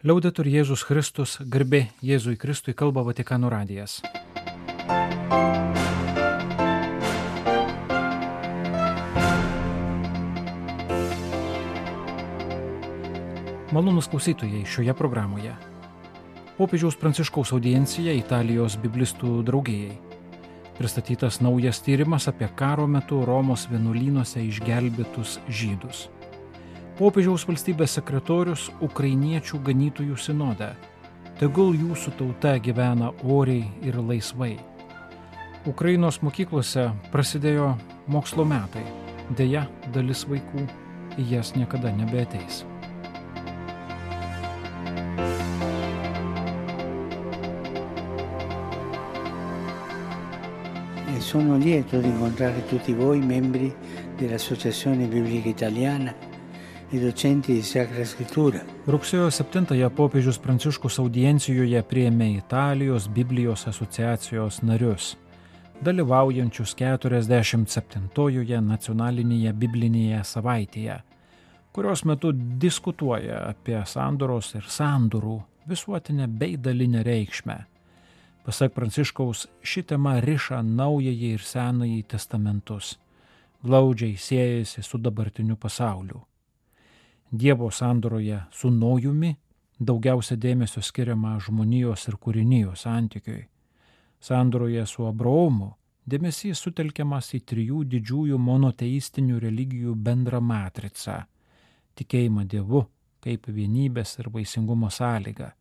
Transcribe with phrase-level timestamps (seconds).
[0.00, 3.98] Liaudetur Jėzus Kristus, garbė Jėzui Kristui kalba Vatikano radijas.
[13.76, 15.52] Malonus klausytojai šioje programoje.
[16.56, 19.98] Popiežiaus Pranciškaus audiencija Italijos biblistų draugijai.
[20.78, 26.06] Pristatytas naujas tyrimas apie karo metu Romos vienuolynuose išgelbėtus žydus.
[27.00, 30.66] Popiežiaus valstybės sekretorius Ukrainiečių ganytojų sinode.
[31.40, 34.58] Tegul jūsų tauta gyvena oriai ir laisvai.
[35.64, 37.70] Ukrainos mokyklose prasidėjo
[38.04, 38.84] mokslo metai.
[39.32, 39.64] Deja,
[39.96, 40.66] dalis vaikų
[41.16, 42.66] į jas niekada nebeateis.
[51.08, 53.72] E sono lieto di incontrare tutti voi membri
[54.18, 56.28] dell'Associazione Biblica Italiana
[58.90, 65.12] Rugsėjo 7-ąją popiežius Pranciškus audiencijoje priėmė Italijos Biblijos asociacijos narius,
[65.86, 70.96] dalyvaujančius 47-ojoje nacionalinėje biblinėje savaitėje,
[71.70, 75.36] kurios metu diskutuoja apie sandoros ir sandorų
[75.70, 77.58] visuotinę bei dalinę reikšmę.
[78.42, 82.96] Pasak Pranciškaus, ši tema riša naująjį ir senąjį testamentus,
[83.62, 86.24] glaudžiai siejasi su dabartiniu pasauliu.
[87.30, 89.34] Dievo sandoroje su nojumi
[89.78, 93.44] daugiausia dėmesio skiriama žmonijos ir kūrinijos santykiui.
[94.20, 95.70] Sandoroje su Abraomu
[96.10, 101.20] dėmesys sutelkiamas į trijų didžiųjų monoteistinių religijų bendrą matricą-
[101.96, 102.86] tikėjimą Dievu
[103.20, 105.52] kaip vienybės ir vaisingumo sąlyga.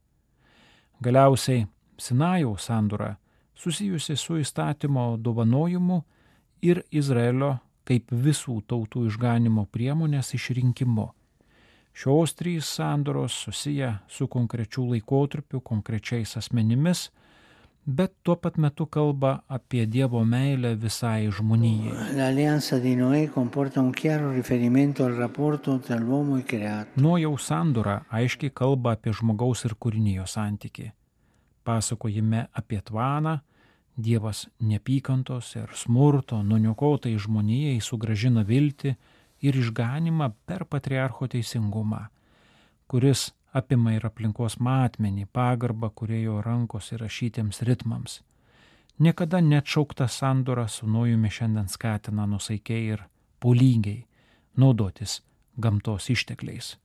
[1.01, 3.17] Galiausiai Sinajaus sandora
[3.55, 6.03] susijusi su įstatymo dovanojimu
[6.61, 11.09] ir Izraelio kaip visų tautų išganimo priemonės išrinkimu.
[11.93, 17.09] Šios trys sandoros susiję su konkrečiu laikotarpiu, konkrečiais asmenimis,
[17.85, 22.15] bet tuo pat metu kalba apie Dievo meilę visai žmonijai.
[26.61, 26.85] E.
[26.95, 30.91] Nojaus sandora aiškiai kalba apie žmogaus ir kūrinijos santyki.
[31.63, 33.39] Pasakojime apie tvaną
[33.99, 38.93] Dievas nepykantos ir smurto nuniokotai žmonijai sugražina viltį
[39.41, 42.05] ir išganimą per patriarcho teisingumą,
[42.87, 48.19] kuris apima ir aplinkos matmenį, pagarbą kurėjo rankos įrašytiems ritmams.
[48.99, 53.03] Niekada neatšaukta sandora su naujumi šiandien skatina nusaikiai ir
[53.39, 54.03] polygiai
[54.59, 55.21] naudotis
[55.57, 56.77] gamtos ištekliais.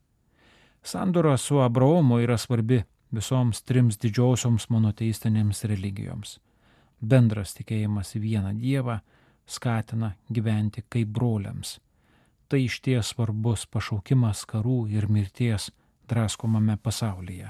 [0.83, 6.39] Sandora su Abraomu yra svarbi visoms trims didžiosioms monoteistinėms religijoms.
[7.01, 8.99] Bendras tikėjimas į vieną Dievą
[9.47, 11.79] skatina gyventi kaip broliams.
[12.55, 15.65] Tai iš ties svarbus pašaukimas karų ir mirties
[16.07, 17.49] draskomame pasaulyje.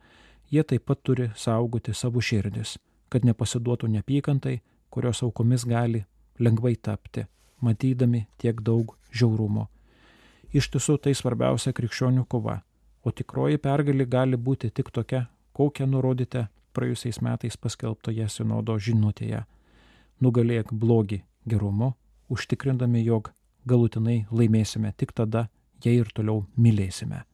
[0.49, 2.79] jie taip pat turi saugoti savo širdis,
[3.13, 6.05] kad nepasiduotų nepykantai, kurios aukomis gali
[6.41, 7.27] lengvai tapti,
[7.61, 9.69] matydami tiek daug žiaurumo.
[10.57, 12.63] Iš tiesų tai svarbiausia krikščionių kova,
[13.05, 19.45] o tikroji pergalė gali būti tik tokia, kokią nurodėte praėjusiais metais paskelbtoje sinodo žinutėje.
[20.23, 21.93] Nugalėk blogį gerumu,
[22.33, 23.33] užtikrindami, jog
[23.67, 25.49] galutinai laimėsime tik tada,
[25.85, 27.25] jei ir toliau mylėsime.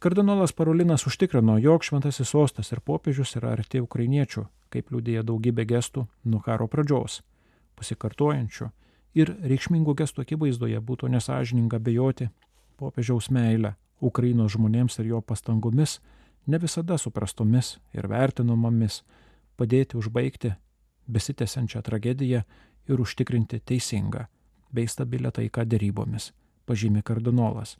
[0.00, 6.06] Kardinolas Parolinas užtikrino, jog šventasis sostas ir popiežius yra arti ukrainiečių, kaip liūdėja daugybė gestų
[6.24, 7.20] nuo karo pradžios,
[7.76, 8.70] pasikartojančių
[9.20, 12.30] ir reikšmingų gestų akivaizdoje būtų nesažininga bejoti
[12.80, 15.98] popiežiaus meilę Ukrainos žmonėms ir jo pastangomis,
[16.46, 19.02] ne visada suprastomis ir vertinamomis,
[19.56, 20.54] padėti užbaigti
[21.08, 22.42] besitęsiančią tragediją
[22.88, 24.26] ir užtikrinti teisingą
[24.72, 26.30] bei stabilę taiką dėrybomis,
[26.66, 27.76] pažymė kardinolas,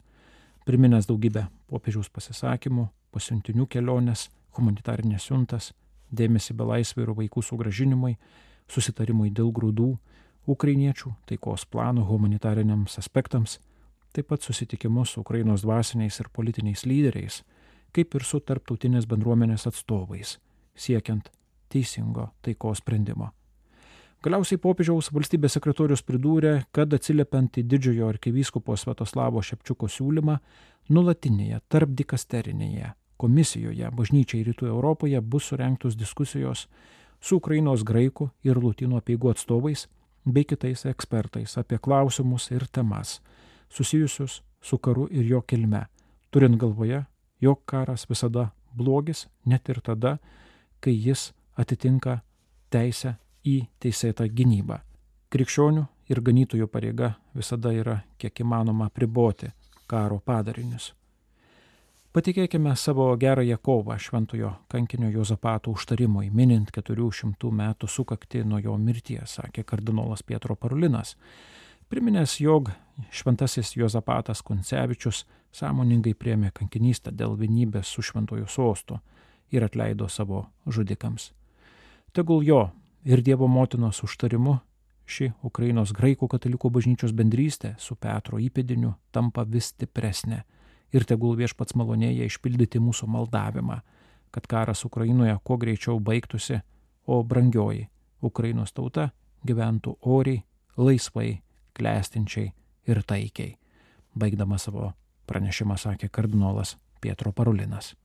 [0.65, 4.27] priminęs daugybę popiežiaus pasisakymų, pasiuntinių keliones,
[4.57, 5.71] humanitarinės siuntas,
[6.11, 8.17] dėmesį belaisvį ir vaikų sugražinimui,
[8.71, 9.89] susitarimui dėl grūdų,
[10.51, 13.59] ukrainiečių taikos plano humanitariniams aspektams,
[14.11, 17.41] taip pat susitikimus su Ukrainos dvasiniais ir politiniais lyderiais,
[17.95, 20.37] kaip ir su tarptautinės bendruomenės atstovais,
[20.75, 21.29] siekiant
[21.71, 23.31] teisingo taikos sprendimo.
[24.21, 30.37] Galiausiai popiežiaus valstybės sekretorius pridūrė, kad atsiliepiant į didžiojo arkivyskupo Svetoslavo Šepčiuko siūlymą,
[30.93, 36.67] nulatinėje tarp dikasterinėje komisijoje bažnyčiai rytų Europoje bus surenktos diskusijos
[37.21, 39.87] su Ukrainos graikų ir lūtino apieigų atstovais
[40.25, 43.19] bei kitais ekspertais apie klausimus ir temas
[43.69, 45.85] susijusius su karu ir jo kilme,
[46.29, 47.03] turint galvoje,
[47.41, 50.17] jog karas visada blogis net ir tada,
[50.79, 52.19] kai jis atitinka
[52.69, 54.79] teisę į teisėtą gynybą.
[55.31, 59.51] Krikščionių ir ganytojų pareiga visada yra kiek įmanoma priboti
[59.87, 60.91] karo padarinius.
[62.11, 69.37] Patikėkime savo gerąją kovą šventojo kankinio Jozapato užtarimui, minint 400 metų sukakti nuo jo mirties,
[69.37, 71.15] sakė kardinolas Pietro Parulinas.
[71.87, 72.73] Priminęs, jog
[73.11, 78.99] šventasis Jozapatas Kuncevičius sąmoningai priemė kankinystę dėl vienybės su šventojo sostu
[79.51, 81.31] ir atleido savo žudikams.
[82.13, 82.69] Tegul jo
[83.03, 84.59] ir Dievo motinos užtarimu
[85.07, 90.43] ši Ukrainos graikų katalikų bažnyčios bendrystė su Petro įpėdiniu tampa vis stipresnė
[90.91, 93.79] ir tegul viešpats malonėja išpildyti mūsų maldavimą,
[94.31, 96.61] kad karas Ukrainoje kuo greičiau baigtųsi,
[97.07, 97.87] o brangioji
[98.21, 99.09] Ukrainos tauta
[99.47, 100.43] gyventų oriai,
[100.77, 101.41] laisvai,
[101.73, 102.51] klestinčiai
[102.87, 103.57] ir taikiai.
[104.17, 104.91] Baigdama savo
[105.27, 107.95] pranešimą sakė kardinolas Pietro Parulinas.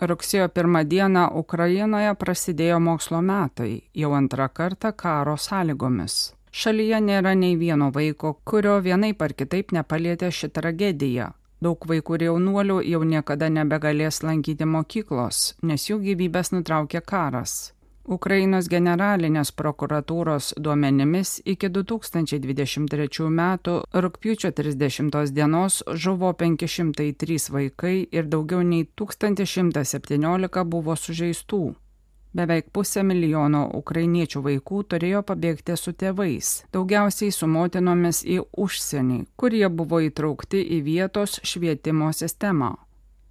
[0.00, 6.14] Rugsėjo pirmą dieną Ukrainoje prasidėjo mokslo metai, jau antrą kartą karo sąlygomis.
[6.50, 11.28] Šalyje nėra nei vieno vaiko, kurio vienaip ar kitaip nepalėtė ši tragedija.
[11.60, 17.74] Daug vaikų ir jaunuolių jau niekada nebegalės lankyti mokyklos, nes jų gyvybės nutraukė karas.
[18.10, 23.42] Ukrainos generalinės prokuratūros duomenimis iki 2023 m.
[24.04, 31.62] rūpiučio 30 dienos žuvo 503 vaikai ir daugiau nei 1117 buvo sužeistų.
[32.34, 39.66] Beveik pusę milijono ukrainiečių vaikų turėjo pabėgti su tėvais, daugiausiai su motinomis į užsienį, kurie
[39.70, 42.74] buvo įtraukti į vietos švietimo sistemą.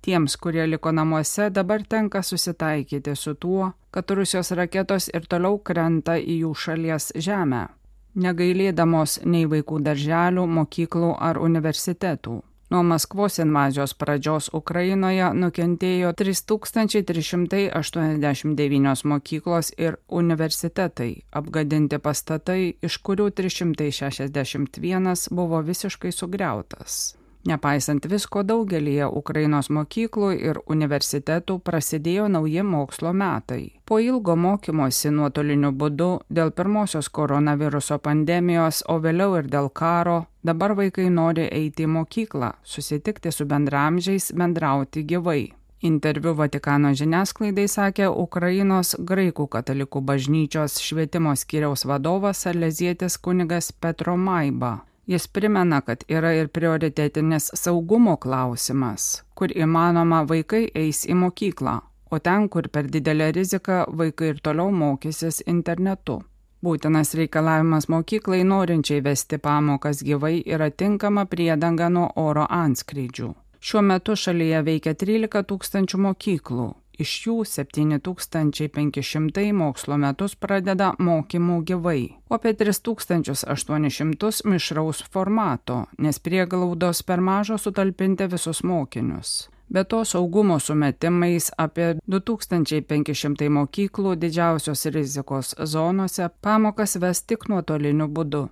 [0.02, 6.18] Tiems, kurie liko namuose, dabar tenka susitaikyti su tuo, kad Rusijos raketos ir toliau krenta
[6.18, 7.68] į jų šalies žemę,
[8.16, 12.44] negailėdamos nei vaikų darželių, mokyklų ar universitetų.
[12.70, 25.34] Nuo Maskvos invazijos pradžios Ukrainoje nukentėjo 3389 mokyklos ir universitetai, apgadinti pastatai, iš kurių 361
[25.34, 27.19] buvo visiškai sugriautas.
[27.48, 33.80] Nepaisant visko, daugelįje Ukrainos mokyklų ir universitetų prasidėjo nauji mokslo metai.
[33.88, 40.76] Po ilgo mokymosi nuotoliniu būdu dėl pirmosios koronaviruso pandemijos, o vėliau ir dėl karo, dabar
[40.76, 45.54] vaikai nori eiti į mokyklą, susitikti su bendramžiais, bendrauti gyvai.
[45.80, 54.89] Interviu Vatikano žiniasklaidai sakė Ukrainos graikų katalikų bažnyčios švietimo skyriaus vadovas Salezietis kunigas Petro Maiba.
[55.10, 61.74] Jis primena, kad yra ir prioritetinis saugumo klausimas, kur įmanoma vaikai eis į mokyklą,
[62.14, 66.20] o ten, kur per didelė rizika, vaikai ir toliau mokysis internetu.
[66.62, 73.32] Būtinas reikalavimas mokyklai norinčiai vesti pamokas gyvai yra tinkama priedanga nuo oro antskrydžių.
[73.60, 82.10] Šiuo metu šalyje veikia 13 tūkstančių mokyklų, iš jų 7500 mokslo metus pradeda mokymų gyvai,
[82.30, 89.50] o apie 3800 mišraus formato, nes prieglaudos per mažo sutalpinti visus mokinius.
[89.70, 98.50] Be to saugumo sumetimais apie 2500 mokyklų didžiausios rizikos zonose pamokas ves tik nuotoliniu būdu.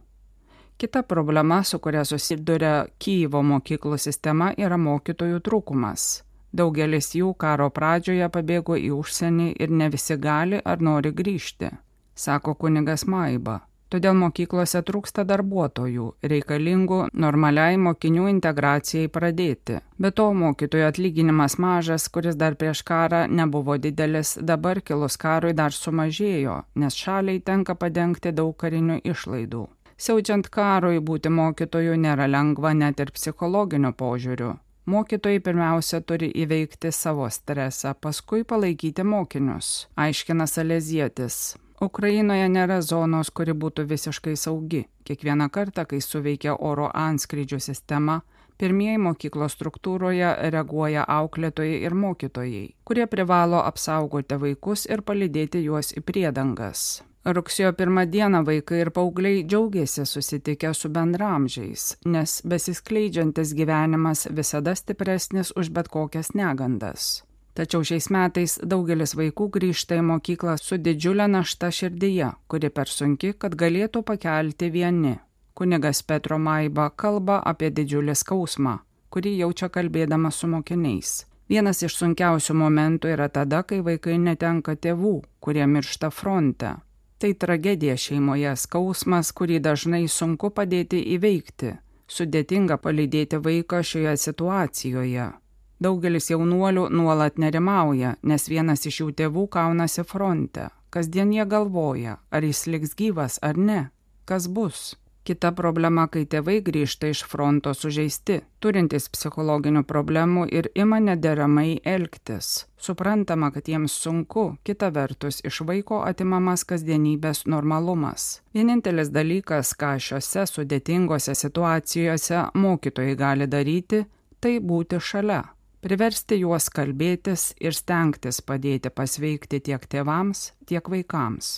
[0.78, 6.27] Kita problema, su kuria susiduria Kyjivo mokyklų sistema, yra mokytojų trūkumas.
[6.58, 11.72] Daugelis jų karo pradžioje pabėgo į užsienį ir ne visi gali ar nori grįžti,
[12.16, 13.60] sako kunigas Maiba.
[13.88, 19.78] Todėl mokyklose trūksta darbuotojų, reikalingų normaliai mokinių integracijai pradėti.
[19.96, 25.72] Be to, mokytojų atlyginimas mažas, kuris dar prieš karą nebuvo didelis, dabar kilus karui dar
[25.72, 29.64] sumažėjo, nes šaliai tenka padengti daug karinių išlaidų.
[29.98, 34.58] Siaučiant karui būti mokytoju nėra lengva net ir psichologiniu požiūriu.
[34.88, 41.58] Mokytojai pirmiausia turi įveikti savo stresą, paskui palaikyti mokinius, aiškina Salezietis.
[41.84, 44.86] Ukrainoje nėra zonos, kuri būtų visiškai saugi.
[45.04, 48.22] Kiekvieną kartą, kai suveikia oro anskrydžių sistema,
[48.58, 56.08] pirmieji mokyklos struktūroje reaguoja auklėtojai ir mokytojai, kurie privalo apsaugoti vaikus ir palidėti juos į
[56.08, 57.04] priedangas.
[57.28, 65.52] Rugsėjo pirmą dieną vaikai ir paaugliai džiaugiasi susitikę su bendramžiais, nes besiskleidžiantis gyvenimas visada stipresnis
[65.60, 67.26] už bet kokias negandas.
[67.58, 73.34] Tačiau šiais metais daugelis vaikų grįžta į mokyklą su didžiulė našta širdyje, kuri per sunki,
[73.34, 75.18] kad galėtų pakelti vieni.
[75.58, 78.80] Kunigas Petro Maiba kalba apie didžiulį skausmą,
[79.12, 81.26] kurį jaučia kalbėdamas su mokiniais.
[81.52, 86.78] Vienas iš sunkiausių momentų yra tada, kai vaikai netenka tėvų, kurie miršta fronte.
[87.18, 91.72] Tai tragedija šeimoje, skausmas, kurį dažnai sunku padėti įveikti,
[92.06, 95.32] sudėtinga palydėti vaiką šioje situacijoje.
[95.82, 100.70] Daugelis jaunuolių nuolat nerimauja, nes vienas iš jų tėvų kaunasi fronte.
[100.94, 103.82] Kasdien jie galvoja, ar jis liks gyvas ar ne,
[104.26, 104.94] kas bus.
[105.28, 112.64] Kita problema, kai tėvai grįžta iš fronto sužeisti, turintys psichologinių problemų ir ima nederamai elgtis.
[112.80, 118.40] Suprantama, kad jiems sunku, kita vertus iš vaiko atimamas kasdienybės normalumas.
[118.56, 124.06] Vienintelis dalykas, ką šiuose sudėtingose situacijose mokytojai gali daryti,
[124.40, 125.44] tai būti šalia
[125.84, 131.58] priversti juos kalbėtis ir stengtis padėti pasveikti tiek tėvams, tiek vaikams.